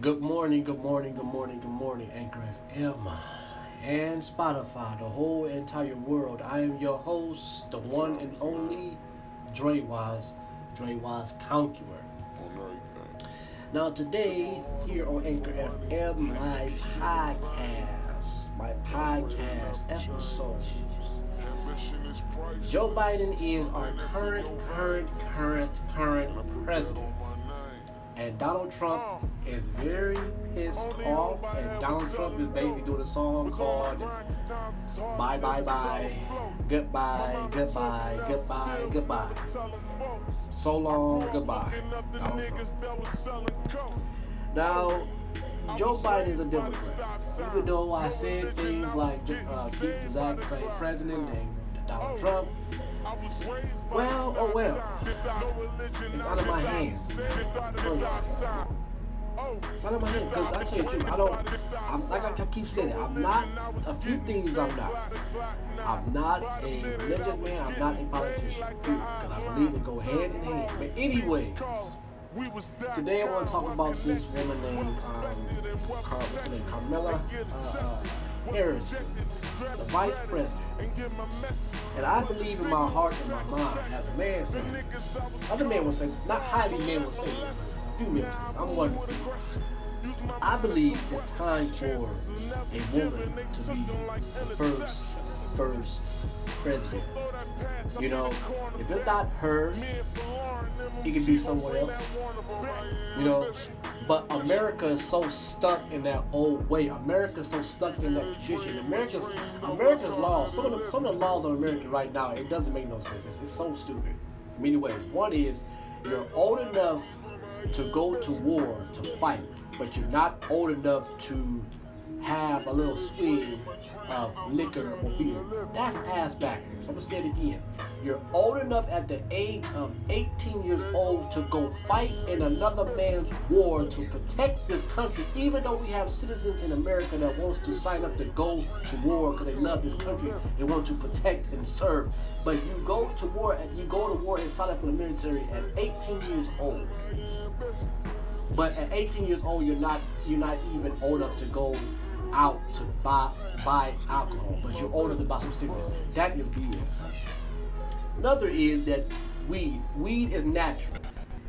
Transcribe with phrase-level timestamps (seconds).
[0.00, 2.40] Good morning, good morning, good morning, good morning, Anchor
[2.74, 3.18] FM
[3.82, 6.40] and Spotify, the whole entire world.
[6.40, 8.96] I am your host, the one and only
[9.54, 10.32] Dre Wise,
[10.74, 12.02] Dre Wise Conqueror.
[13.74, 20.64] Now today, here on Anchor FM, my podcast, my podcast episodes.
[22.70, 27.06] Joe Biden is our current, current, current, current president.
[28.16, 29.02] And Donald Trump
[29.46, 30.18] is very
[30.54, 31.38] pissed off.
[31.56, 33.98] And Donald Trump is basically doing a song called
[35.18, 36.12] Bye Bye Bye,
[36.68, 39.34] Goodbye, Goodbye, Goodbye, Goodbye.
[40.50, 41.72] So long, goodbye.
[42.12, 44.02] Donald Trump.
[44.54, 45.06] Now,
[45.78, 47.22] Joe Biden is a Democrat.
[47.50, 52.48] Even though I said things like uh, keep the exact same president and Donald Trump,
[53.90, 55.00] well, oh well.
[55.04, 57.18] It's out of my hands.
[57.18, 57.76] It's out
[59.94, 61.34] of my hands because I the truth, I don't.
[61.74, 63.48] I'm like I keep saying, I'm not
[63.88, 64.56] a few things.
[64.56, 65.12] I'm not.
[65.84, 67.60] I'm not a religious man.
[67.66, 68.64] I'm not a politician.
[68.82, 70.72] Because I believe it go hand in hand.
[70.78, 71.50] But anyways.
[72.94, 74.96] Today I want to talk about this woman named um,
[76.04, 78.02] Car- named Carmela uh, uh,
[78.46, 78.94] Harris,
[79.76, 80.50] the vice president.
[81.96, 85.18] And I believe in my heart and my mind, as a man says,
[85.50, 88.76] other men will say, not highly men will say, a few men will say, I'm
[88.76, 89.62] one of them.
[90.40, 91.98] I believe it's time for a
[92.92, 96.00] woman to be the first, first
[96.62, 97.04] president.
[98.00, 98.32] You know,
[98.78, 99.72] if it's not her,
[101.04, 101.92] it could be someone else.
[103.18, 103.52] You know,
[104.06, 106.88] but America is so stuck in that old way.
[106.88, 108.78] America is so stuck in that tradition.
[108.78, 109.28] America's
[109.62, 112.72] America's laws, some of the some of the laws of America right now, it doesn't
[112.72, 113.24] make no sense.
[113.24, 114.14] It's, it's so stupid.
[114.56, 115.02] In many ways.
[115.12, 115.64] One is
[116.04, 117.02] you're old enough
[117.72, 119.40] to go to war to fight,
[119.78, 121.64] but you're not old enough to
[122.22, 123.58] have a little swig
[124.08, 125.66] of liquor or beer.
[125.74, 126.88] That's ass backwards.
[126.88, 127.62] I'm gonna say it again.
[128.04, 132.84] You're old enough at the age of 18 years old to go fight in another
[132.96, 137.58] man's war to protect this country, even though we have citizens in America that wants
[137.66, 140.30] to sign up to go to war because they love this country.
[140.58, 142.12] They want to protect and serve.
[142.44, 144.92] But you go to war and you go to war and sign up for the
[144.92, 146.86] military at 18 years old.
[148.56, 151.76] But at 18 years old, you're not you're not even old enough to go
[152.32, 153.30] out to buy
[153.64, 155.90] buy alcohol, but you're old enough to buy some cigarettes.
[156.14, 157.02] That is BS.
[158.18, 159.06] Another is that
[159.48, 159.80] weed.
[159.96, 160.96] Weed is natural.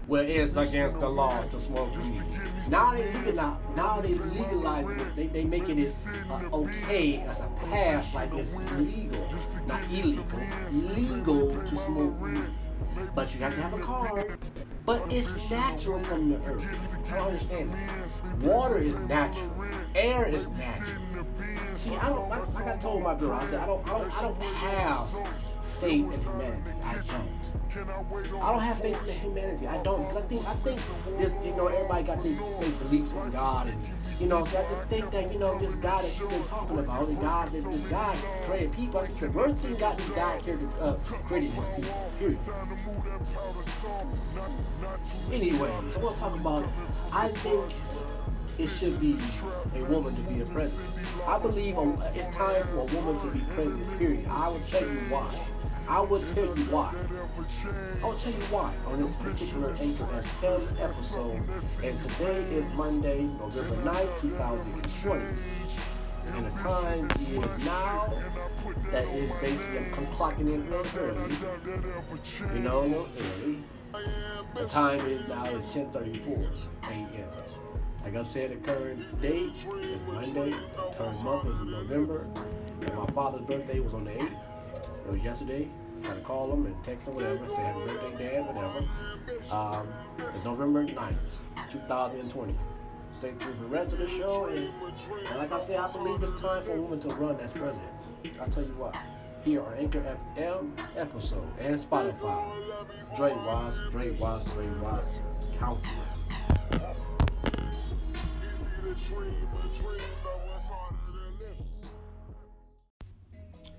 [0.08, 2.24] Well, it's against the law to smoke weed.
[2.70, 5.16] Now they legalize, now they legalize it.
[5.16, 5.96] They, they making it
[6.30, 9.26] uh, okay as a pass, like it's legal,
[9.68, 10.26] not illegal.
[10.72, 12.44] Legal to smoke weed,
[13.16, 14.38] but you have to have a card.
[14.86, 17.12] But it's natural from the earth.
[17.12, 17.72] I understand.
[18.42, 19.52] Water is natural.
[19.94, 21.26] Air is natural.
[21.76, 22.30] See, I don't.
[22.30, 23.86] Like, like I told my girl, I said I don't.
[23.88, 24.18] I don't.
[24.18, 25.08] I don't have
[25.80, 26.72] faith in humanity.
[26.84, 28.42] I don't.
[28.42, 29.68] I don't have faith in humanity.
[29.68, 30.82] I don't because I think I think
[31.18, 31.46] this.
[31.46, 33.78] You know, everybody got their, their beliefs in God, and
[34.20, 36.80] you know, so I just think that you know this God that you've been talking
[36.80, 39.00] about, the God that this God created people.
[39.00, 40.94] I think the worst thing God this God created, uh,
[41.26, 42.12] created was people.
[42.18, 42.40] Period.
[45.32, 46.70] Anyway, so we'll talk about.
[47.12, 47.66] I think
[48.62, 49.18] it should be
[49.76, 50.88] a woman to be a president.
[51.26, 51.76] I believe
[52.14, 54.28] it's time for a woman to be president, period.
[54.30, 55.34] I will tell you why.
[55.88, 56.94] I will tell you why.
[58.04, 61.42] I will tell you why on this particular Anchor FM episode.
[61.84, 65.26] And today is Monday, November 9th, 2020.
[66.28, 68.14] And the time is now.
[68.92, 71.36] That is basically, I'm clocking in real early.
[72.54, 73.08] You know,
[73.42, 73.64] early.
[74.56, 76.48] The time is now is 10:34
[76.84, 77.51] a.m.
[78.04, 80.52] Like I said, the current date is Monday.
[80.52, 82.26] The current month is November.
[82.82, 84.32] And my father's birthday was on the 8th.
[85.06, 85.70] It was yesterday.
[86.04, 88.88] I had to call him and text him, whatever, say happy birthday, dad, whatever.
[89.52, 89.88] Um,
[90.36, 91.16] it's November 9th,
[91.70, 92.56] 2020.
[93.14, 94.46] Stay tuned for the rest of the show.
[94.46, 94.70] And,
[95.28, 97.82] and like I said, I believe it's time for a woman to run as president.
[98.40, 98.96] I'll tell you what.
[99.44, 102.52] Here on Anchor FM episode and Spotify.
[103.16, 105.12] Dre Wise, Dre Wise, Dre Wise,
[105.60, 105.88] County.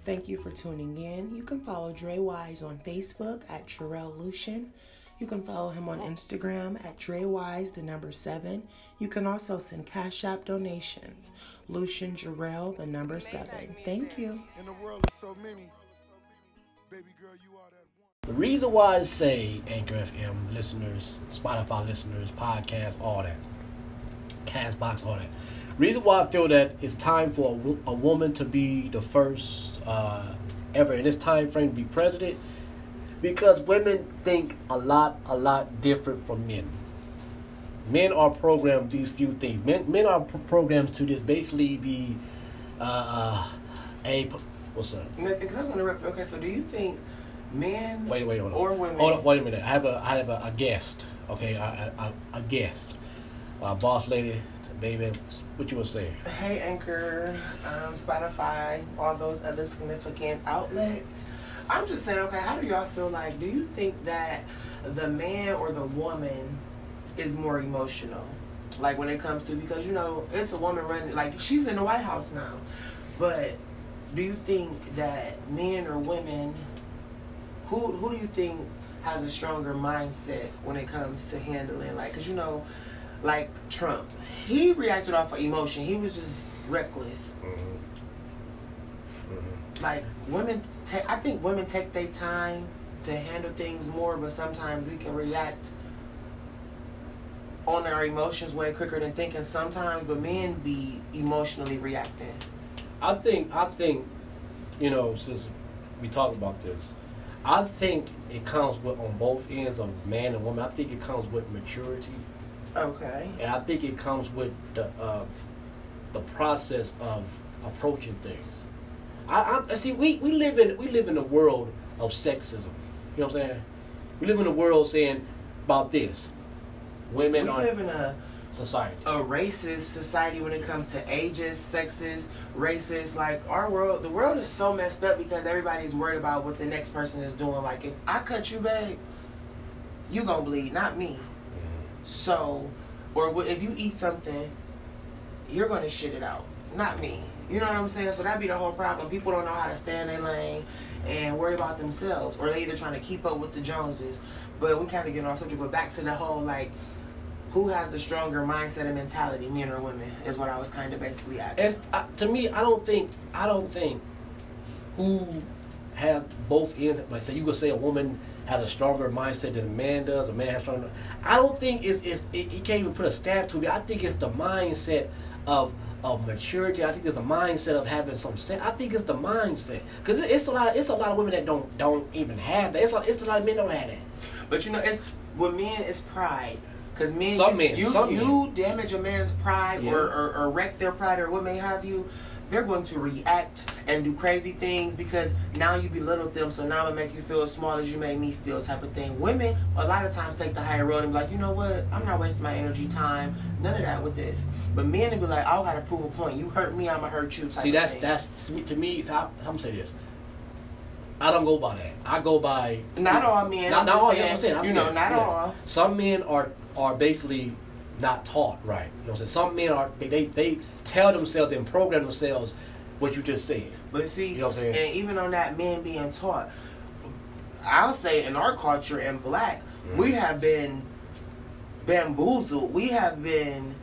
[0.04, 1.34] Thank you for tuning in.
[1.34, 4.72] You can follow Dre Wise on Facebook at Terrell Lucian.
[5.20, 8.64] You can follow him on Instagram at Dre Wise, the number seven.
[8.98, 11.30] You can also send Cash App donations.
[11.68, 13.76] Lucian Jarrell, the number seven.
[13.84, 14.42] Thank you.
[18.22, 23.36] The reason why I say Anchor FM listeners, Spotify listeners, podcast, all that.
[24.46, 25.28] Castbox, all that.
[25.78, 29.80] Reason why I feel that it's time for a, a woman to be the first
[29.86, 30.34] uh,
[30.74, 32.38] ever in this time frame to be president,
[33.20, 36.68] because women think a lot, a lot different from men.
[37.88, 39.64] Men are programmed these few things.
[39.64, 42.16] Men, men are pro- programmed to just basically be
[42.78, 43.50] uh,
[44.04, 44.24] a
[44.74, 45.16] what's up?
[45.16, 46.24] Because I was gonna rep- okay.
[46.24, 46.98] So do you think
[47.52, 48.58] men Wait, wait, hold on.
[48.58, 48.98] or women?
[48.98, 49.60] Hold on, wait a minute.
[49.62, 51.06] I have a, I have a, a guest.
[51.28, 52.96] Okay, a, a, a guest.
[53.62, 54.42] Uh, boss lady,
[54.80, 55.12] baby.
[55.54, 56.12] What you was saying?
[56.40, 61.06] Hey Anchor, um, Spotify, all those other significant outlets.
[61.70, 63.38] I'm just saying, okay, how do y'all feel like?
[63.38, 64.42] Do you think that
[64.96, 66.58] the man or the woman
[67.16, 68.24] is more emotional?
[68.80, 71.76] Like when it comes to because you know it's a woman running like she's in
[71.76, 72.54] the White House now,
[73.16, 73.56] but
[74.16, 76.52] do you think that men or women
[77.66, 78.60] who who do you think
[79.02, 82.64] has a stronger mindset when it comes to handling like because you know
[83.22, 84.08] like Trump.
[84.46, 85.84] He reacted off of emotion.
[85.84, 87.32] He was just reckless.
[87.42, 89.34] Mm-hmm.
[89.34, 89.82] Mm-hmm.
[89.82, 92.66] Like women take I think women take their time
[93.04, 95.70] to handle things more but sometimes we can react
[97.66, 102.32] on our emotions way quicker than thinking sometimes but men be emotionally reacting.
[103.00, 104.06] I think, I think,
[104.80, 105.48] you know, since
[106.00, 106.94] we talked about this,
[107.44, 110.64] I think it comes with on both ends of man and woman.
[110.64, 112.12] I think it comes with maturity,
[112.76, 115.24] okay and I think it comes with the uh,
[116.12, 117.24] the process of
[117.64, 118.62] approaching things.
[119.28, 119.92] I, I see.
[119.92, 122.66] We, we live in we live in a world of sexism.
[123.16, 123.62] You know what I'm saying?
[124.20, 125.26] We live in a world saying
[125.64, 126.28] about this.
[127.12, 128.14] Women we are live in a
[128.52, 128.96] society.
[129.06, 133.16] a racist society when it comes to ages, sexes, racist.
[133.16, 136.66] Like our world, the world is so messed up because everybody's worried about what the
[136.66, 137.62] next person is doing.
[137.62, 138.98] Like if I cut you, babe,
[140.10, 141.18] you gonna bleed, not me.
[142.04, 142.68] So,
[143.14, 144.50] or if you eat something,
[145.50, 146.44] you're gonna shit it out,
[146.76, 147.20] not me.
[147.50, 148.12] You know what I'm saying?
[148.12, 149.10] So that be the whole problem.
[149.10, 150.64] People don't know how to stand in lane
[151.06, 154.20] and worry about themselves, or they either trying to keep up with the Joneses.
[154.58, 155.60] But we kind of get off subject.
[155.60, 156.70] But back to the whole like,
[157.50, 160.94] who has the stronger mindset and mentality, men or women, is what I was kind
[160.94, 161.82] of basically asking.
[161.92, 162.48] Uh, to me.
[162.48, 163.10] I don't think.
[163.34, 164.00] I don't think
[164.96, 165.42] who
[165.94, 167.02] has both ends.
[167.10, 170.28] Like say you could say a woman has a stronger mindset than a man does.
[170.28, 170.90] A man has stronger.
[171.24, 172.26] I don't think it's it's.
[172.32, 173.68] It, you can't even put a stab to it.
[173.70, 175.08] I think it's the mindset
[175.46, 175.72] of
[176.04, 176.84] of maturity.
[176.84, 178.60] I think it's the mindset of having some sense.
[178.62, 180.76] I think it's the mindset because it's a lot.
[180.76, 182.82] It's a lot of women that don't don't even have that.
[182.82, 183.98] It's a, it's a lot of men don't have that.
[184.50, 185.00] But you know, it's
[185.36, 186.58] with men, it's pride.
[186.94, 189.92] Cause men, Some you, men, you, some you damage a man's pride Yeah.
[189.94, 192.06] or, or, or wreck their pride or what may have you,
[192.52, 196.50] they're going to react and do crazy things because now you belittled them.
[196.50, 198.82] So now I'm gonna make you feel as small as you made me feel, type
[198.82, 199.18] of thing.
[199.18, 201.86] Women, a lot of times take the higher road and be like, you know what?
[201.90, 204.44] I'm not wasting my energy, time, none of that with this.
[204.74, 206.36] But men will be like, oh, I gotta prove a point.
[206.36, 207.44] You hurt me, I'ma hurt you.
[207.48, 208.62] Type See, of that's that's to me.
[208.64, 209.94] To me it's how, I'm gonna say this.
[211.22, 211.92] I don't go by that.
[212.04, 213.70] I go by not all men.
[213.70, 214.56] Not- not all, saying, that's what I'm saying.
[214.56, 215.18] I'm- you know, yeah, not yeah.
[215.18, 215.54] all.
[215.64, 217.54] Some men are are basically
[218.02, 218.84] not taught right.
[218.84, 219.28] You know what I'm saying?
[219.28, 222.54] Some men are they they, tell themselves and program themselves
[222.98, 223.72] what you just said.
[223.90, 224.76] But see, You know what I'm saying?
[224.76, 226.50] and even on that, men being taught,
[227.64, 229.96] I'll say in our culture in black, mm-hmm.
[229.96, 230.82] we have been
[231.86, 232.72] bamboozled.
[232.72, 233.74] We have been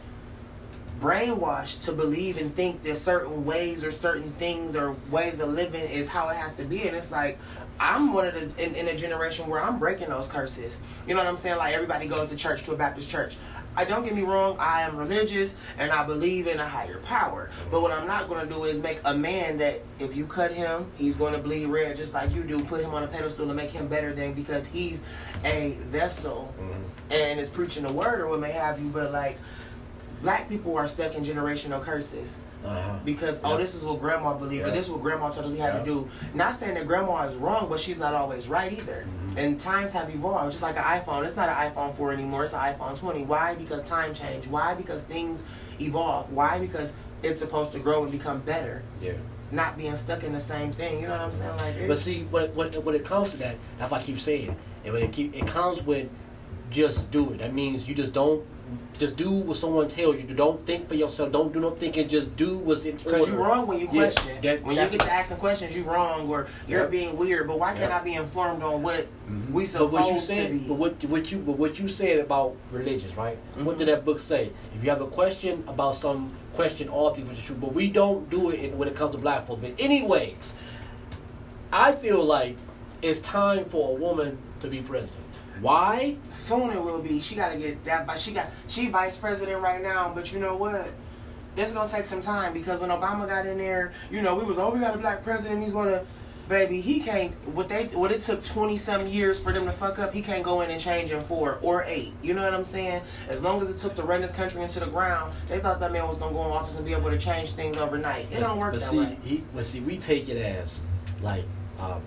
[0.99, 5.89] brainwashed to believe and think that certain ways or certain things or ways of living
[5.89, 6.87] is how it has to be.
[6.87, 7.37] And it's like,
[7.79, 10.81] I'm one of the in, in a generation where I'm breaking those curses.
[11.07, 11.57] You know what I'm saying?
[11.57, 13.37] Like everybody goes to church to a Baptist church.
[13.79, 17.49] I don't get me wrong, I am religious and I believe in a higher power.
[17.71, 20.85] But what I'm not gonna do is make a man that if you cut him,
[20.97, 23.71] he's gonna bleed red just like you do, put him on a pedestal and make
[23.71, 25.01] him better than because he's
[25.45, 26.81] a vessel mm-hmm.
[27.13, 29.37] and is preaching the word or what may have you, but like
[30.21, 32.99] black people are stuck in generational curses Uh-huh.
[33.05, 35.57] because oh this is what grandma believed or this is what grandma told us we
[35.59, 35.79] had Yeah.
[35.79, 36.09] to do.
[36.33, 39.05] Not saying that grandma is wrong but she's not always right either.
[39.29, 39.37] Mhm.
[39.37, 41.25] and times have evolved just like an iphone.
[41.25, 43.55] It's not an iphone 4 anymore it's an iphone 20 why?
[43.55, 44.49] Because time changed.
[44.51, 44.73] Why?
[44.73, 45.43] Because things
[45.79, 46.31] evolve.
[46.33, 46.59] Why?
[46.59, 46.91] Because
[47.23, 48.83] it's supposed to grow and become better.
[49.01, 49.13] Yeah.
[49.51, 51.57] not being stuck in the same thing you know what i'm saying?
[51.79, 54.55] Like But see, when, when, when it comes to that, that's why I keep saying,
[54.83, 56.07] and when it keep, it comes with
[56.69, 57.39] just do it.
[57.39, 58.45] That means you just don't
[58.97, 60.23] just do what someone tells you.
[60.23, 61.31] Don't think for yourself.
[61.31, 62.09] Don't do no thinking.
[62.09, 63.03] Just do what's in order.
[63.03, 64.41] because you're wrong when you Yeah, question.
[64.41, 66.91] that- when you get to asking questions, you're wrong or you're Yep.
[66.91, 67.47] being weird.
[67.47, 68.01] But why can't Yep.
[68.01, 69.51] I be informed on what Mhm.
[69.53, 70.57] we But supposed what you to said, be?
[70.67, 73.37] but what what you but what you said about religions, right?
[73.63, 74.51] What did that book say?
[74.75, 77.55] If you have a question about some question, all people is true.
[77.55, 79.61] But we don't do it in, when it comes to black folks.
[79.61, 80.55] But anyways,
[81.71, 82.57] I feel like
[83.01, 85.19] it's time for a woman to be president.
[85.61, 86.15] Why?
[86.29, 87.19] Soon it will be.
[87.19, 88.07] She got to get that.
[88.07, 90.11] But she got she vice president right now.
[90.13, 90.89] But you know what?
[91.57, 94.57] It's gonna take some time because when Obama got in there, you know, we was
[94.57, 95.61] oh we got a black president.
[95.61, 96.05] He's gonna,
[96.47, 97.33] baby, he can't.
[97.53, 100.13] What they what it took twenty some years for them to fuck up.
[100.13, 102.13] He can't go in and change in four or eight.
[102.21, 103.01] You know what I'm saying?
[103.27, 105.91] As long as it took to run this country into the ground, they thought that
[105.91, 108.31] man was gonna go in office and be able to change things overnight.
[108.31, 109.17] It don't work but that see, way.
[109.23, 110.83] He, but see, we take it as
[111.21, 111.43] like
[111.79, 112.01] um,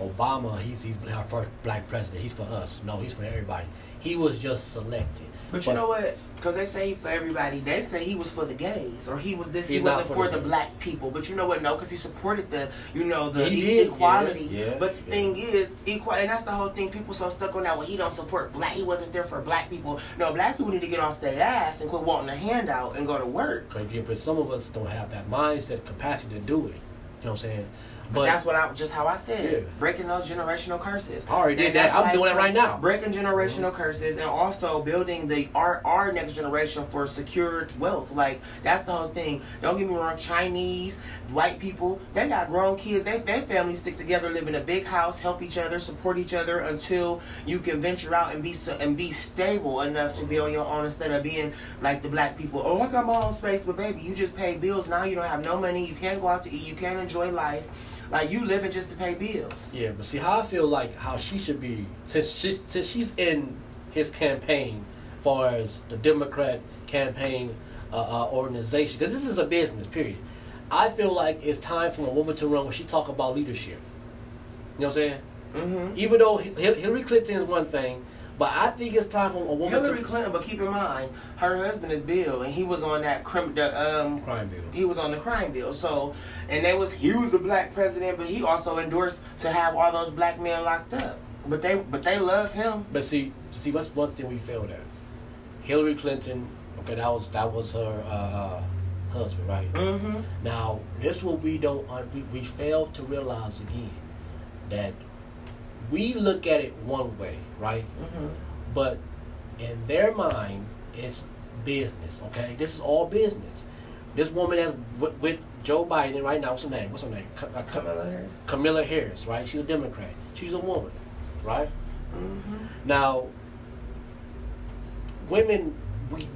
[0.00, 0.58] Obama.
[0.60, 2.22] He's he's our first black president.
[2.22, 2.80] He's for us.
[2.84, 3.66] No, he's for everybody.
[4.00, 5.26] He was just selected.
[5.52, 6.16] But you know what?
[6.36, 7.58] Because they say for everybody.
[7.58, 9.68] They say he was for the gays, or he was this.
[9.68, 11.10] He wasn't for for, the the black people.
[11.10, 11.60] But you know what?
[11.60, 14.44] No, because he supported the, you know, the He e- did, equality.
[14.44, 15.10] yeah, yeah, but the yeah.
[15.10, 16.88] thing is, equal, and that's the whole thing.
[16.90, 17.76] People so stuck on that.
[17.76, 18.72] Well, he don't support black.
[18.72, 20.00] He wasn't there for black people.
[20.18, 23.06] No, black people need to get off their ass and quit wanting a handout and
[23.06, 23.70] go to work.
[23.72, 26.74] But, but some of us don't have that mindset capacity to do it.
[27.20, 27.66] You know what I'm saying?
[28.12, 29.52] But that's what I just how I said.
[29.52, 29.68] Yeah.
[29.78, 31.24] Breaking those generational curses.
[31.28, 31.94] I already did that.
[31.94, 32.76] I'm doing it right now.
[32.78, 38.10] Breaking generational curses and also building the our our next generation for secured wealth.
[38.12, 39.42] Like that's the whole thing.
[39.62, 40.18] Don't get me wrong.
[40.18, 40.98] Chinese,
[41.30, 43.04] white people, they got grown kids.
[43.04, 46.34] They they families stick together, live in a big house, help each other, support each
[46.34, 50.38] other until you can venture out and be so, and be stable enough to be
[50.38, 52.60] on your own instead of being like the black people.
[52.64, 55.04] Oh, I got my own space, but baby, you just pay bills now.
[55.04, 55.86] You don't have no money.
[55.86, 56.66] You can't go out to eat.
[56.66, 57.68] You can't enjoy life.
[58.10, 59.68] Like you living just to pay bills.
[59.72, 63.14] Yeah, but see how I feel like how she should be since she's since she's
[63.16, 63.56] in
[63.92, 64.84] his campaign,
[65.22, 67.54] far as the Democrat campaign
[67.92, 69.86] uh, uh, organization, because this is a business.
[69.86, 70.18] Period.
[70.70, 73.78] I feel like it's time for a woman to run when she talk about leadership.
[74.78, 75.20] You know what I'm saying?
[75.54, 75.98] Mm-hmm.
[75.98, 78.04] Even though Hillary Clinton is one thing,
[78.40, 81.12] but I think it's time for a woman Hillary to Clinton, but keep in mind,
[81.36, 84.62] her husband is Bill, and he was on that crim, the um, crime bill.
[84.72, 85.74] he was on the crime bill.
[85.74, 86.14] So,
[86.48, 89.92] and they was he was the black president, but he also endorsed to have all
[89.92, 91.18] those black men locked up.
[91.46, 92.86] But they, but they love him.
[92.90, 94.80] But see, see, what's one thing we failed at?
[95.60, 96.48] Hillary Clinton.
[96.78, 98.62] Okay, that was that was her uh, uh,
[99.12, 99.70] husband, right?
[99.74, 100.20] Mm-hmm.
[100.44, 103.90] Now, this what we don't uh, we, we fail to realize again
[104.70, 104.94] that
[105.90, 107.84] we look at it one way, right?
[108.00, 108.28] Mm-hmm.
[108.74, 108.98] But
[109.58, 111.26] in their mind, it's
[111.64, 112.22] business.
[112.26, 113.64] Okay, this is all business.
[114.14, 116.52] This woman that's with, with Joe Biden right now.
[116.52, 116.90] What's her name?
[116.90, 117.26] What's her name?
[117.36, 118.32] Ca- uh, Ca- Harris.
[118.46, 119.46] Camilla Harris, right?
[119.46, 120.10] She's a Democrat.
[120.34, 120.90] She's a woman,
[121.44, 121.68] right?
[122.14, 122.56] Mm-hmm.
[122.86, 123.26] Now,
[125.28, 125.74] women,
[126.10, 126.28] we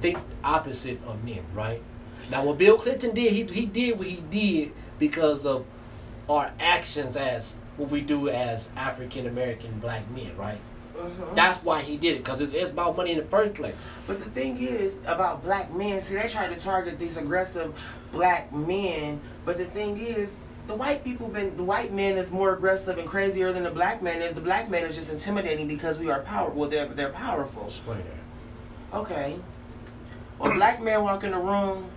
[0.00, 1.82] think opposite of men, right?
[2.30, 5.66] Now, what Bill Clinton did, he he did what he did because of
[6.28, 10.58] our actions as what we do as African American black men, right?
[10.96, 11.34] Mm-hmm.
[11.34, 13.88] That's why he did it because it's, it's about money in the first place.
[14.06, 16.02] But the thing is about black men.
[16.02, 17.74] See, they try to target these aggressive
[18.12, 19.20] black men.
[19.44, 20.36] But the thing is,
[20.66, 24.02] the white people been the white man is more aggressive and crazier than the black
[24.02, 24.34] man is.
[24.34, 26.60] The black man is just intimidating because we are powerful.
[26.60, 27.66] Well, they're they're powerful.
[27.66, 28.98] Explain that.
[28.98, 29.38] Okay.
[30.38, 31.90] Well, black man walk in the room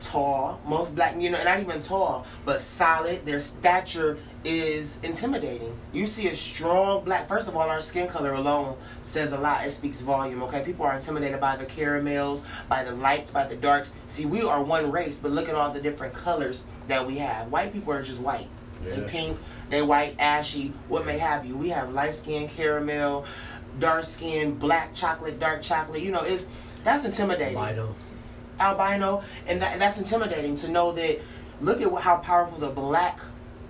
[0.00, 0.60] tall.
[0.66, 3.24] Most black, men you know, not even tall, but solid.
[3.24, 5.76] Their stature is intimidating.
[5.92, 7.28] You see a strong black.
[7.28, 9.64] First of all, our skin color alone says a lot.
[9.64, 10.42] It speaks volume.
[10.44, 13.94] Okay, people are intimidated by the caramels, by the lights, by the darks.
[14.06, 17.50] See, we are one race, but look at all the different colors that we have.
[17.50, 18.48] White people are just white.
[18.84, 19.38] They pink,
[19.70, 21.56] they white, ashy, what may have you.
[21.56, 23.24] We have light skin, caramel,
[23.78, 26.02] dark skin, black chocolate, dark chocolate.
[26.02, 26.46] You know, it's
[26.82, 27.94] that's intimidating Albino.
[28.60, 31.20] albino, and that, that's intimidating to know that.
[31.60, 33.20] Look at how powerful the black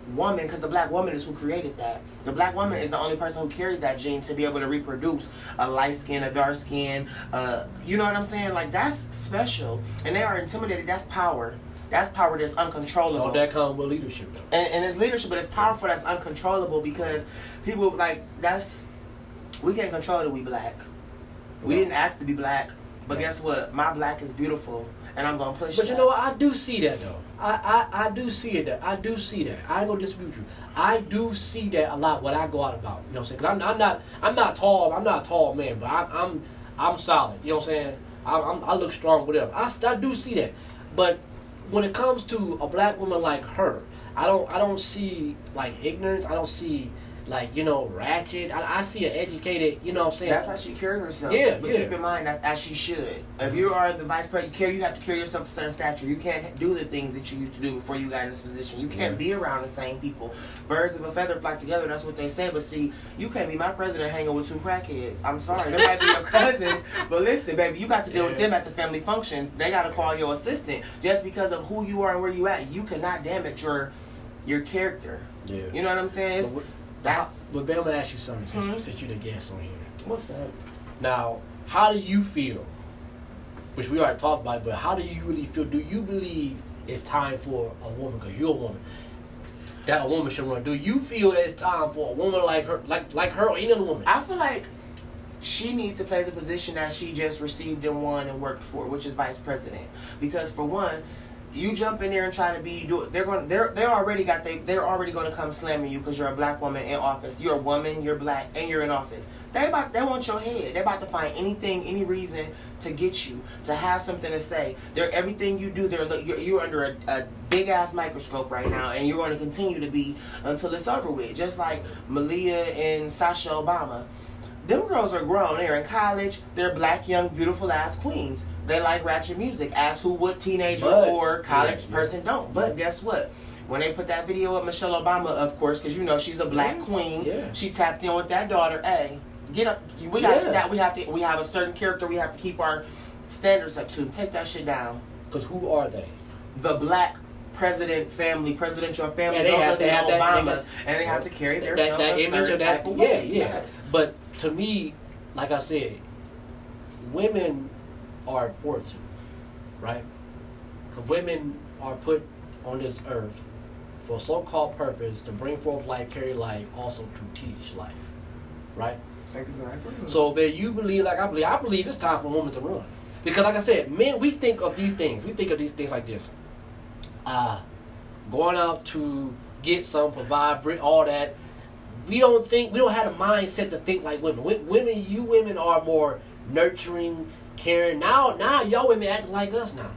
[0.08, 2.02] woman, because the black woman is who created that.
[2.24, 4.66] The black woman is the only person who carries that gene to be able to
[4.68, 7.08] reproduce a light skin, a dark skin.
[7.32, 8.52] Uh, you know what I'm saying?
[8.54, 10.86] Like that's special, and they are intimidated.
[10.86, 11.54] That's power.
[11.90, 14.40] That's power that's uncontrollable All that comes with leadership, though.
[14.52, 15.86] and, and it's leadership, but it's powerful.
[15.88, 17.24] That's uncontrollable because
[17.64, 18.84] people like that's
[19.62, 20.74] we can't control that we black.
[21.62, 21.80] We No.
[21.80, 22.70] didn't ask to be black,
[23.06, 23.74] but guess what?
[23.74, 25.76] My black is beautiful, and I'm gonna push.
[25.76, 26.18] But you know what?
[26.18, 27.16] I do see that though.
[27.38, 28.66] I, I, I do see it.
[28.66, 29.58] That I do see that.
[29.68, 30.44] I ain't gonna disagree with you.
[30.76, 33.02] I do see that a lot What I go out about.
[33.08, 33.40] You know what I'm saying?
[33.40, 34.92] Cause I'm, I'm not I'm not tall.
[34.92, 36.42] I'm not a tall man, but I'm I'm,
[36.78, 37.38] I'm solid.
[37.42, 37.96] You know what I'm saying?
[38.24, 39.54] I, I'm, I look strong, whatever.
[39.54, 40.52] I, I do see that.
[40.96, 41.18] But
[41.70, 43.82] when it comes to a black woman like her,
[44.16, 46.24] I don't I don't see like ignorance.
[46.24, 46.90] I don't see
[47.26, 48.50] like you know ratchet.
[48.54, 49.80] I, I see an educated.
[49.82, 50.30] You know what I'm saying?
[50.30, 51.32] That's how she carry herself.
[51.32, 51.82] Yeah, but yeah.
[51.84, 53.24] keep in mind that's as she should.
[53.40, 55.72] If you are the vice president, you carry you have to carry yourself a certain
[55.72, 56.06] stature.
[56.06, 58.42] You can't do the things that you used to do before you got in this
[58.42, 58.78] position.
[58.80, 59.18] You can't Yeah.
[59.18, 60.34] be around the same people.
[60.68, 61.86] Birds of a feather flock together.
[61.88, 62.50] That's what they say.
[62.50, 65.18] But see, you can't be my president hanging with two crackheads.
[65.24, 68.36] I'm sorry, they might be your cousins, but listen, baby, you got to deal with
[68.36, 69.50] them at the family function.
[69.56, 72.46] They got to call your assistant just because of who you are and where you
[72.48, 72.70] at.
[72.70, 73.92] You cannot damage your
[74.46, 75.20] your character.
[75.46, 75.62] yeah.
[75.72, 76.60] You know what I'm saying?
[77.04, 78.80] It's, But what- That's But Ben, I'm gonna ask you something since, Mhm.
[78.80, 79.70] since you're the guest on here.
[80.06, 80.48] what's that?
[81.00, 82.64] Now, how do you feel?
[83.74, 85.64] Which we already talked about, but how do you really feel?
[85.64, 86.56] Do you believe
[86.86, 88.18] it's time for a woman?
[88.18, 88.80] Because you're a woman.
[89.86, 90.62] That a woman should run.
[90.62, 93.56] Do you feel that it's time for a woman like her, like like her, or
[93.56, 94.04] any other woman?
[94.06, 94.64] I feel like
[95.40, 98.86] she needs to play the position that she just received and won and worked for,
[98.86, 99.84] which is vice president.
[100.20, 101.02] Because for one,
[101.54, 104.42] you jump in there and try to be do they're going they're they're already got
[104.42, 107.40] they they're already going to come slamming you because you're a black woman in office.
[107.40, 109.28] You're a woman, you're black, and you're in office.
[109.52, 110.74] They about they want your head.
[110.74, 112.48] They're about to find anything, any reason
[112.80, 114.76] to get you to have something to say.
[114.94, 115.86] They're everything you do.
[115.86, 119.38] They're you're, you're under a, a big ass microscope right now, and you're going to
[119.38, 121.36] continue to be until it's over with.
[121.36, 124.06] Just like Malia and Sasha Obama.
[124.66, 125.56] Them girls are grown.
[125.58, 126.40] They're in college.
[126.54, 128.44] They're black, young, beautiful ass queens.
[128.66, 129.72] They like ratchet music.
[129.76, 131.94] As who would teenager But- or college yeah, yeah.
[131.96, 132.52] person don't.
[132.54, 133.30] But guess what?
[133.68, 136.46] When they put that video of Michelle Obama, of course, because you know she's a
[136.46, 137.24] black Yeah, queen.
[137.24, 137.44] yeah.
[137.52, 138.80] She tapped in with that daughter.
[138.82, 139.18] Hey,
[139.52, 139.82] get up.
[140.00, 140.50] We got to Yeah.
[140.60, 140.70] stop.
[140.70, 141.10] We have to.
[141.10, 142.06] We have a certain character.
[142.06, 142.84] We have to keep our
[143.28, 144.06] standards up to.
[144.06, 145.00] Take that shit down.
[145.30, 146.06] Because who are they?
[146.62, 147.16] The black
[147.54, 150.66] president family, presidential family, Yeah, they have to have that Obamas, image.
[150.86, 152.86] and they have to carry their that, that image of that.
[152.86, 153.20] Of yeah, yeah.
[153.20, 153.74] Yes.
[153.90, 154.94] But to me,
[155.34, 155.98] like I said,
[157.12, 157.70] women
[158.26, 158.96] are important,
[159.80, 160.04] right?
[160.90, 162.26] Because women are put
[162.64, 163.42] on this earth
[164.04, 167.92] for a so-called purpose to bring forth life, carry life, also to teach life,
[168.76, 168.98] right?
[169.34, 169.92] Exactly.
[170.06, 171.44] So, man, you believe like I believe.
[171.44, 172.84] I believe it's time for a woman to run.
[173.24, 175.24] Because, like I said, men, we think of these things.
[175.24, 176.30] We think of these things like this.
[177.26, 177.60] Uh,
[178.30, 181.34] going out to get some, provide, bring all that.
[182.06, 184.44] We don't think, we don't have a mindset to think like women.
[184.44, 187.98] Wo- Women, you women are more nurturing, caring.
[187.98, 189.90] Now, now, y'all women acting like us now.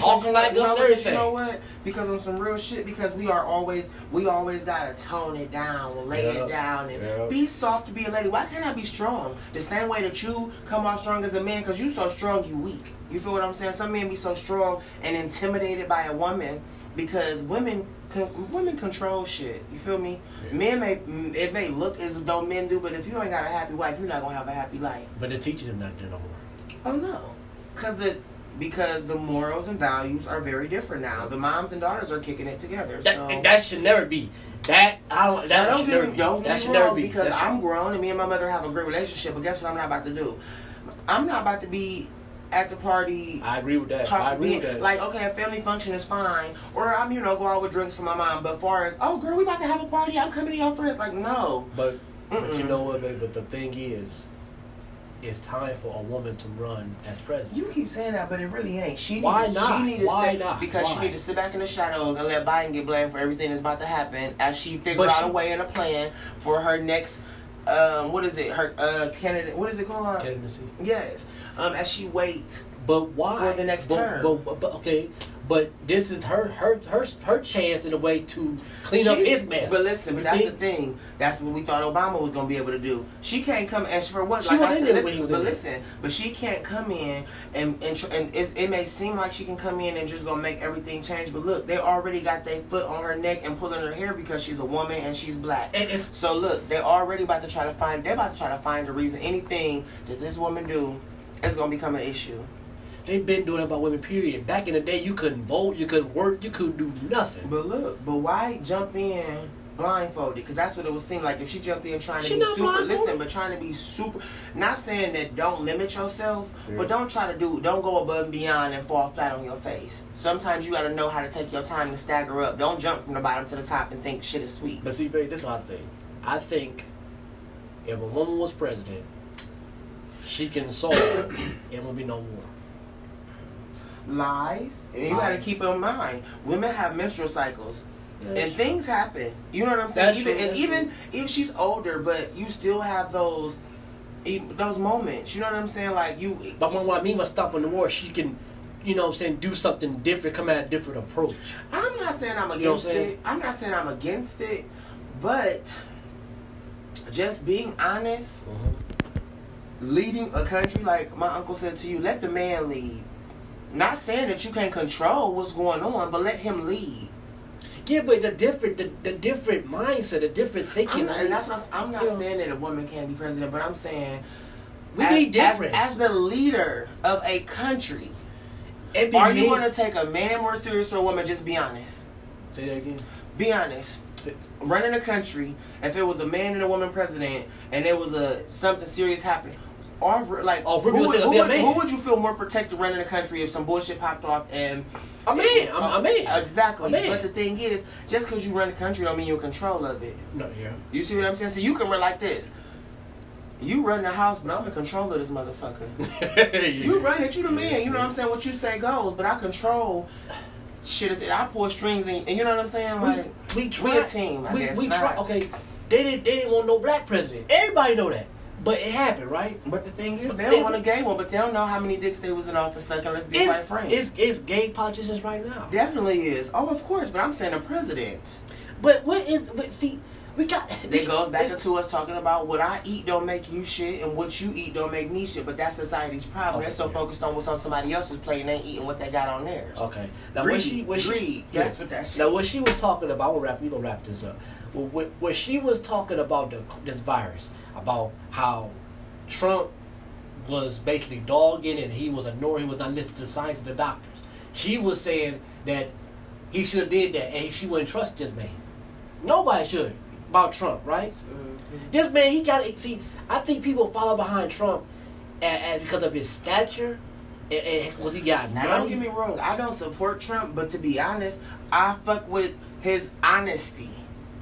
[0.00, 1.12] Talking you like us because everything.
[1.12, 1.60] You know what?
[1.84, 2.86] Because on some real shit.
[2.86, 6.36] Because we are always, we always gotta tone it down, lay Yep.
[6.36, 7.30] it down, and Yep.
[7.30, 8.28] be soft to be a lady.
[8.28, 9.36] Why can't I be strong?
[9.52, 12.44] The same way that you come off strong as a man, because you so strong,
[12.44, 12.94] you weak.
[13.10, 13.74] You feel what I'm saying?
[13.74, 16.60] Some men be so strong and intimidated by a woman
[16.96, 19.64] because women, con- women control shit.
[19.72, 20.20] You feel me?
[20.50, 20.56] Yeah.
[20.56, 20.92] Men may,
[21.38, 23.98] it may look as though men do, but if you ain't got a happy wife,
[23.98, 25.06] you're not gonna have a happy life.
[25.20, 26.28] But the teaching is not there no more.
[26.86, 27.20] Oh no,
[27.74, 28.16] because the
[28.58, 31.26] because the morals and values are very different now.
[31.26, 33.02] The moms and daughters are kicking it together.
[33.02, 34.30] So That, that should never be.
[34.64, 36.18] That, I don't, now that don't should get never me, be.
[36.18, 37.02] don't that get should me never wrong be.
[37.02, 39.34] because That should- I'm grown and me and my mother have a great relationship.
[39.34, 39.70] But guess what?
[39.70, 40.38] I'm not about to do.
[41.08, 42.08] I'm not about to be
[42.52, 43.42] at the party.
[43.44, 44.10] I agree with that.
[44.12, 44.80] I agree being, with that.
[44.80, 47.96] like okay, a family function is fine, or I'm you know go out with drinks
[47.96, 48.42] for my mom.
[48.42, 50.74] But far as oh girl, we about to have a party, I'm coming to your
[50.76, 50.96] friends.
[50.98, 51.98] Like no, But
[52.30, 53.18] but you know what, baby?
[53.18, 54.26] But the thing is,
[55.24, 57.56] it's time for a woman to run as president.
[57.56, 58.98] You keep saying that, but it really ain't.
[58.98, 59.78] She Why needs, not?
[59.78, 60.60] She need to Why step, not?
[60.60, 61.02] Because she Why?
[61.02, 63.60] need to sit back in the shadows and let Biden get blamed for everything that's
[63.60, 66.78] about to happen as she figure out she- a way and a plan for her
[66.78, 67.20] next.
[67.66, 68.52] Um, what is it?
[68.52, 69.56] Her uh, candidate.
[69.56, 70.20] What is it called?
[70.20, 70.64] Candidacy.
[70.82, 71.24] Yes.
[71.56, 72.64] Um, as she waits.
[72.86, 74.22] But why For the next but, term.
[74.22, 75.08] But, but, but okay,
[75.46, 79.26] but this is her her her her chance in a way to clean up She-
[79.30, 79.70] his mess.
[79.70, 80.50] But listen, but that's think?
[80.50, 80.98] the thing.
[81.18, 83.04] That's what we thought Obama was gonna be able to do.
[83.20, 84.44] She can't come and for what?
[84.44, 86.90] She Like was I in said, listen, he was but listen, but she can't come
[86.90, 90.40] in and and, and it may seem like she can come in and just gonna
[90.42, 91.32] make everything change.
[91.32, 94.42] But look, they already got their foot on her neck and pulling her hair because
[94.42, 95.70] she's a woman and she's black.
[95.74, 98.02] And So look, they're already about to try to find.
[98.02, 99.18] They're about to try to find a reason.
[99.18, 100.98] Anything that this woman do
[101.42, 102.42] is gonna become an issue.
[103.06, 103.98] They've been doing it about women.
[104.00, 104.46] Period.
[104.46, 107.48] Back in the day, you couldn't vote, you couldn't work, you couldn't do nothing.
[107.48, 110.36] But look, but why jump in blindfolded?
[110.36, 112.44] Because that's what it would seem like if she jumped in trying to She be
[112.44, 112.56] super.
[112.62, 112.88] blindfolded.
[113.00, 114.20] Listen, but trying to be super.
[114.54, 116.76] Not saying that don't limit yourself, Yeah.
[116.76, 117.60] but don't try to do.
[117.60, 120.04] Don't go above and beyond and fall flat on your face.
[120.14, 122.58] Sometimes you got to know how to take your time and stagger up.
[122.58, 124.82] Don't jump from the bottom to the top and think shit is sweet.
[124.84, 125.82] But see, baby, this is what I think.
[126.24, 126.84] I think
[127.86, 129.02] if a woman was president,
[130.24, 131.30] she can solve it
[131.70, 132.44] It won't be no war.
[134.08, 134.82] Lies.
[134.94, 137.84] And you got to keep in mind, women have menstrual cycles.
[138.22, 139.34] Yeah, and things happen.
[139.52, 140.06] You know what I'm saying?
[140.06, 143.56] That's even true, and that's even if she's older, but you still have those
[144.24, 145.34] e- those moments.
[145.34, 145.92] You know what I'm saying?
[145.92, 146.38] Like you.
[146.58, 148.36] But when, what I mean by stopping the war, she can,
[148.84, 151.34] you know what I'm saying, do something different, come at a different approach.
[151.72, 153.10] I'm not saying I'm You know against I'm saying?
[153.10, 153.20] it.
[153.24, 154.64] I'm not saying I'm against it,
[155.20, 155.86] but
[157.12, 159.94] just being honest, mm-hmm.
[159.94, 163.03] leading a country like my uncle said to you, let the man lead.
[163.74, 167.08] Not saying that you can't control what's going on, but let him lead.
[167.86, 171.06] Yeah, but the different, the, the different mindset, the different I'm thinking.
[171.06, 172.18] not, and that's what I'm, I'm not know.
[172.18, 174.22] saying that a woman can't be president, but I'm saying
[174.96, 175.74] we as, need difference.
[175.74, 178.10] As, as the leader of a country,
[178.94, 181.26] be are you going to take a man more serious or a woman?
[181.26, 182.00] Just be honest.
[182.52, 183.00] say that again?
[183.36, 184.00] Be honest.
[184.60, 188.14] running a country, if it was a man and a woman president, and there was
[188.14, 189.58] a something serious happening,
[190.42, 193.42] like Oh, who, would, who, would, who would you feel more protected running the country
[193.42, 194.84] if some bullshit popped off and
[195.26, 195.68] A man.
[195.74, 196.26] I'm, a man.
[196.26, 196.88] Uh, exactly.
[196.88, 197.08] A man.
[197.08, 199.84] But the thing is, just because you run the country don't mean you're in control
[199.84, 200.16] of it.
[200.34, 200.72] No, yeah.
[200.92, 201.52] You see what I'm saying?
[201.52, 202.50] So you can run like this.
[203.60, 206.74] You run the house, but I'm in control of this motherfucker.
[206.84, 207.82] You run it, you the man.
[207.82, 208.28] You know what I'm saying?
[208.28, 210.08] What you say goes, but I control
[210.84, 211.22] shit.
[211.30, 213.00] I pull strings, and, and you know what I'm saying?
[213.00, 213.96] Like we we tried.
[213.98, 214.46] a team.
[214.46, 215.16] I we we tried.
[215.18, 215.48] Okay,
[215.88, 217.46] they didn't they didn't want no black president.
[217.48, 218.26] Everybody know that,
[218.64, 219.60] but it happened, right?
[219.66, 221.78] But the thing is, they don't want a gay one, but they don't know how
[221.78, 223.12] many dicks they was in office sucking.
[223.12, 223.92] Let's be quite frank.
[223.92, 225.68] it's it's gay politicians right now.
[225.70, 226.50] Definitely is.
[226.54, 228.40] Oh, of course, but I'm saying a president.
[228.82, 229.50] But what is?
[230.94, 231.32] But see, we got.
[231.32, 234.16] That goes back into us talking about what I eat don't make you shit, and
[234.16, 235.46] what you eat don't make me shit.
[235.46, 236.56] But that's society's problem.
[236.56, 236.92] Okay, They're so yeah.
[236.92, 239.44] focused on what's on somebody else's plate, and they ain't eating what they got on
[239.44, 239.78] theirs.
[239.78, 240.08] Okay.
[240.34, 240.54] Now Greed.
[240.54, 241.44] what she what she Greed.
[241.52, 241.64] yeah.
[241.64, 242.18] That's what that shit.
[242.18, 243.60] Now what she was talking about, gonna wrap.
[243.60, 244.38] Gonna wrap this up.
[244.72, 248.70] Well, what, what she was talking about the, this virus, about how
[249.28, 249.70] Trump
[250.48, 253.64] was basically dogging and he was ignoring, he was not listening to the science of
[253.64, 254.24] the doctors.
[254.52, 255.88] She was saying that
[256.50, 258.50] he should have did that and she wouldn't trust this man.
[259.22, 259.94] Nobody should
[260.34, 261.12] about Trump, right?
[261.12, 261.90] Mm-hmm.
[261.92, 263.00] This man, he got to see.
[263.28, 264.84] I think people follow behind Trump
[265.40, 266.98] and, and because of his stature.
[267.52, 268.78] And, and was he got Now money.
[268.78, 271.38] don't get me wrong, I don't support Trump, but to be honest,
[271.70, 273.90] I fuck with his honesty.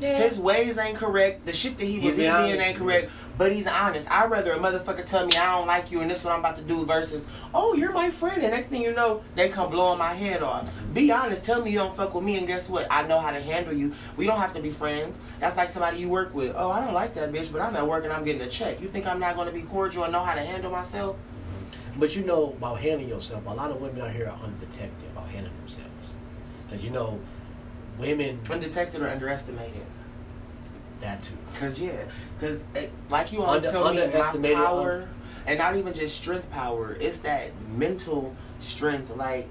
[0.03, 0.19] Yeah.
[0.19, 1.47] His ways ain't correct.
[1.47, 3.13] The shit that he He's was being being ain't correct.
[3.39, 4.11] But he's honest.
[4.11, 6.41] I'd rather a motherfucker tell me I don't like you and this is what I'm
[6.41, 8.43] about to do versus, oh, you're my friend.
[8.43, 10.73] And next thing you know, they come blowing my head off.
[10.93, 11.45] Be honest.
[11.45, 12.89] Tell me you don't fuck with me and guess what?
[12.91, 13.93] I know how to handle you.
[14.17, 15.17] We don't have to be friends.
[15.39, 16.53] That's like somebody you work with.
[16.57, 18.81] Oh, I don't like that bitch, but I'm at work and I'm getting a check.
[18.81, 21.17] You think I'm not going to be cordial and know how to handle myself?
[21.97, 23.47] But you know about handling yourself.
[23.47, 25.91] A lot of women out here are undetected about handling themselves.
[26.67, 27.21] Because you know,
[27.99, 29.85] women Undetected or underestimated?
[31.03, 31.35] That too.
[31.59, 31.93] Cause yeah,
[32.41, 35.09] cause eh, like you always Under- tell me, my underestimated, power,
[35.47, 36.97] and not even just strength power.
[37.01, 39.15] It's that mental strength.
[39.15, 39.49] Like,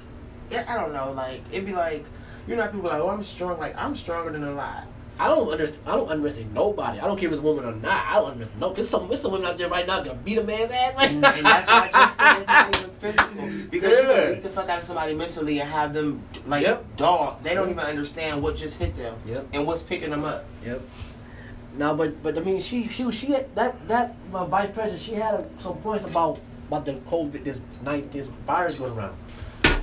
[0.49, 1.11] yeah, I don't know.
[1.11, 2.05] Like it'd be like,
[2.47, 3.59] you know, how people like, oh, I'm strong.
[3.59, 4.85] Like I'm stronger than a lot.
[5.19, 5.83] I don't understand.
[5.87, 6.99] I don't underestimate nobody.
[6.99, 8.05] I don't care if it's a woman or not.
[8.07, 8.59] I don't understand.
[8.59, 10.95] No, cause some, there's some women out there right now gonna beat a man's ass
[10.95, 11.33] right And, now.
[11.33, 14.49] and that's why I just said it's not even physical because you can beat the
[14.49, 16.95] fuck out of somebody mentally and have them like Yep.
[16.95, 17.43] dog.
[17.43, 17.77] They don't Yep.
[17.77, 19.47] even understand what just hit them Yep.
[19.53, 20.45] and what's picking them up.
[20.65, 20.81] Yep.
[21.77, 25.01] Now, but but I mean, she she she had, that that uh, vice president.
[25.01, 29.15] She had some points about about the COVID this night this virus going around.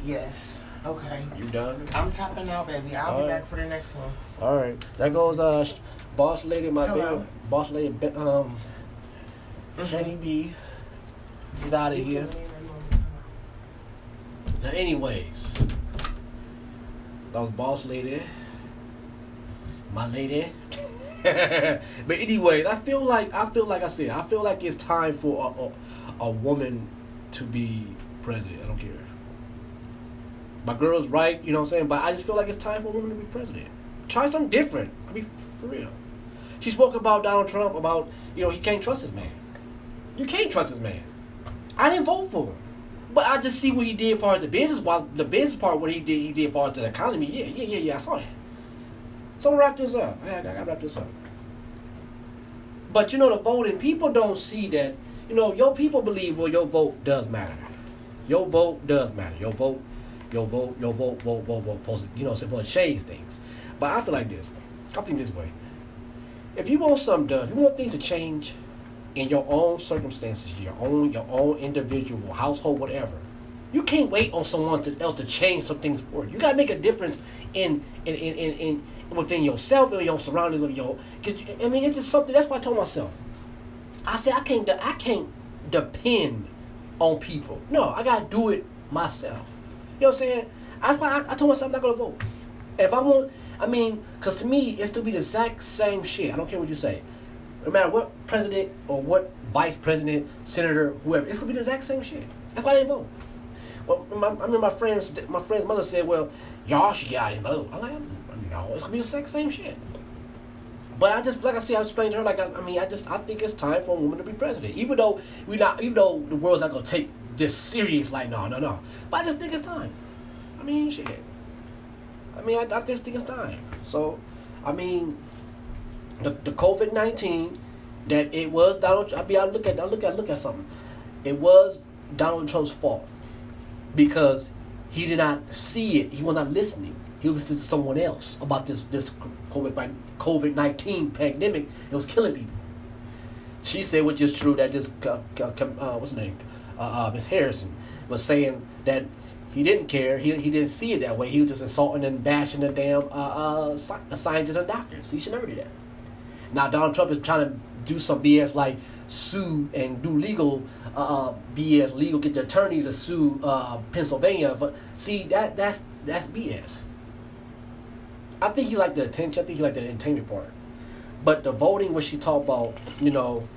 [0.04, 0.60] Yes.
[0.84, 1.24] Okay.
[1.36, 1.86] You done?
[1.94, 2.94] I'm tapping out, baby.
[2.94, 3.40] I'll All be right.
[3.40, 4.12] back for the next one.
[4.40, 4.76] All right.
[4.96, 5.66] There goes uh,
[6.16, 7.18] boss lady, my Hello.
[7.18, 7.28] baby.
[7.50, 8.56] Boss lady, um,
[9.86, 10.54] Jenny B.
[11.62, 12.28] She's out of here.
[14.62, 15.52] Now, anyways,
[17.32, 18.22] that was boss lady,
[19.92, 20.52] my lady.
[22.06, 25.18] but anyways, I feel like I feel like I said I feel like it's time
[25.18, 25.52] for
[26.18, 26.88] a, a, a woman
[27.32, 27.86] to be
[28.22, 28.62] president.
[28.62, 28.90] I don't care.
[30.64, 31.86] My girl's right, you know what I'm saying.
[31.88, 33.68] But I just feel like it's time for a woman to be president.
[34.08, 34.92] Try something different.
[35.08, 35.90] I mean, for real.
[36.60, 39.30] She spoke about Donald Trump about you know he can't trust his man.
[40.16, 41.02] You can't trust his man.
[41.76, 42.56] I didn't vote for him.
[43.12, 44.80] But I just see what he did for the business.
[44.80, 47.26] While the business part, what he did, he did for the economy.
[47.26, 47.94] Yeah, yeah, yeah, yeah.
[47.96, 48.26] I saw that.
[49.38, 50.18] So I'm gonna wrap this up.
[50.24, 51.06] I gotta, I gotta wrap this up.
[52.92, 54.94] But you know, the voting people don't see that.
[55.28, 57.56] You know, your people believe well, your vote does matter.
[58.26, 59.36] Your vote does matter.
[59.38, 59.82] Your vote,
[60.32, 61.84] your vote, your vote, vote, vote, vote.
[61.84, 63.38] To, you know, supposed to change things.
[63.78, 64.48] But I feel like this.
[64.96, 65.50] I think this way.
[66.56, 68.54] If you want something done, if you want things to change
[69.14, 73.12] in your own circumstances, your own your own individual household, whatever,
[73.72, 76.32] you can't wait on someone to, else to change some things for you.
[76.32, 77.20] You gotta make a difference
[77.54, 80.98] in in in in, in within yourself and your surroundings of your.
[81.22, 82.34] Cause I mean, it's just something.
[82.34, 83.10] That's why I told myself.
[84.06, 84.66] I said I can't.
[84.66, 85.28] de- I can't
[85.70, 86.48] depend
[86.98, 87.60] on people.
[87.70, 89.46] No, I gotta do it myself.
[90.00, 90.50] You know what I'm saying?
[90.80, 92.22] That's why I, I told myself I'm not gonna vote.
[92.78, 96.32] If I want, I mean, cause to me it's to be the exact same shit.
[96.32, 97.02] I don't care what you say.
[97.64, 101.84] No matter what president or what vice president, senator, whoever, it's gonna be the exact
[101.84, 102.24] same shit.
[102.54, 103.08] That's why I didn't vote.
[103.86, 106.30] Well, my, I mean, my friends, my friend's mother said, "Well,
[106.66, 107.92] y'all should get out and vote." I'm like,
[108.66, 109.76] "No, it's gonna be the exact same shit."
[110.98, 112.86] But I just, like I said, I explained to her, like, I, I mean, I
[112.86, 114.74] just, I think it's time for a woman to be president.
[114.76, 118.48] Even though we not, even though the world's not gonna take this serious, like, no,
[118.48, 118.80] no, no.
[119.10, 119.92] But I just think it's time.
[120.60, 121.22] I mean, shit.
[122.36, 123.60] I mean, I, I just think it's time.
[123.86, 124.18] So,
[124.64, 125.16] I mean,
[126.20, 127.60] the, the COVID nineteen,
[128.08, 129.14] that it was Donald.
[129.14, 130.66] I mean, I look at, I look at, look at something.
[131.24, 131.84] It was
[132.16, 133.06] Donald Trump's fault
[133.94, 134.50] because
[134.90, 136.12] he did not see it.
[136.12, 136.96] He was not listening.
[137.20, 139.10] He listened to someone else about this this
[139.50, 141.68] COVID nineteen pandemic.
[141.90, 142.52] It was killing people.
[143.62, 146.38] She said, which is true, that this uh, uh, what's her name,
[146.78, 147.74] uh, uh, Miss Harrison
[148.08, 149.04] was saying that
[149.52, 150.18] he didn't care.
[150.18, 151.28] He, he didn't see it that way.
[151.28, 155.10] He was just insulting and bashing the damn uh, uh, scientists and doctors.
[155.10, 155.68] He should never do that.
[156.52, 158.76] Now Donald Trump is trying to do some BS like
[159.08, 160.62] sue and do legal
[160.94, 164.56] uh, BS, legal get the attorneys to sue uh, Pennsylvania.
[164.58, 166.76] But see that that's that's BS.
[168.40, 169.42] I think he liked the attention.
[169.42, 170.50] I think he liked the entertainment part.
[171.24, 173.48] But the voting, what she talked about, you know,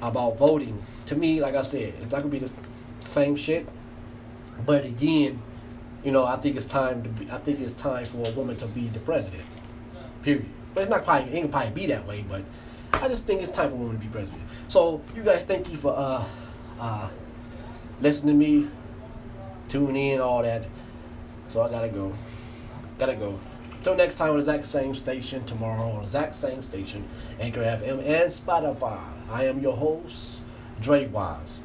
[0.00, 2.50] about voting, to me, like I said, it's not gonna be the
[3.00, 3.66] same shit.
[4.64, 5.42] But again,
[6.04, 7.30] you know, I think it's time to be.
[7.30, 9.42] I think it's time for a woman to be the president.
[10.22, 10.46] Period.
[10.74, 12.24] But it's not probably it ain't probably be that way.
[12.28, 12.44] But
[12.92, 14.40] I just think it's time for a woman to be president.
[14.68, 16.24] So you guys, thank you for uh
[16.78, 17.08] uh
[18.00, 18.70] listening to me,
[19.68, 20.64] tune in, all that.
[21.48, 22.12] So I gotta go.
[22.98, 23.38] Gotta go.
[23.86, 27.04] Until next time on the exact same station, tomorrow on the exact same station,
[27.38, 28.98] Anchor FM and Spotify.
[29.30, 30.42] I am your host,
[30.80, 31.60] Dre Wise.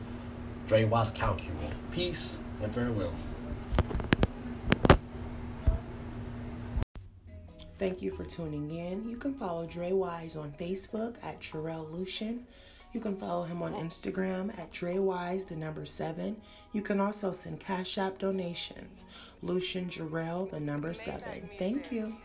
[0.67, 1.73] Dre Wise Calculate.
[1.91, 3.11] Peace and farewell.
[7.79, 9.09] Thank you for tuning in.
[9.09, 12.45] You can follow Dre Wise on Facebook at Terrell Lucian.
[12.93, 16.35] You can follow him on Instagram at Dre Wise, the number seven.
[16.71, 19.05] You can also send Cash App donations.
[19.41, 21.49] Lucian Jarrell, the number seven.
[21.57, 22.15] Thank you.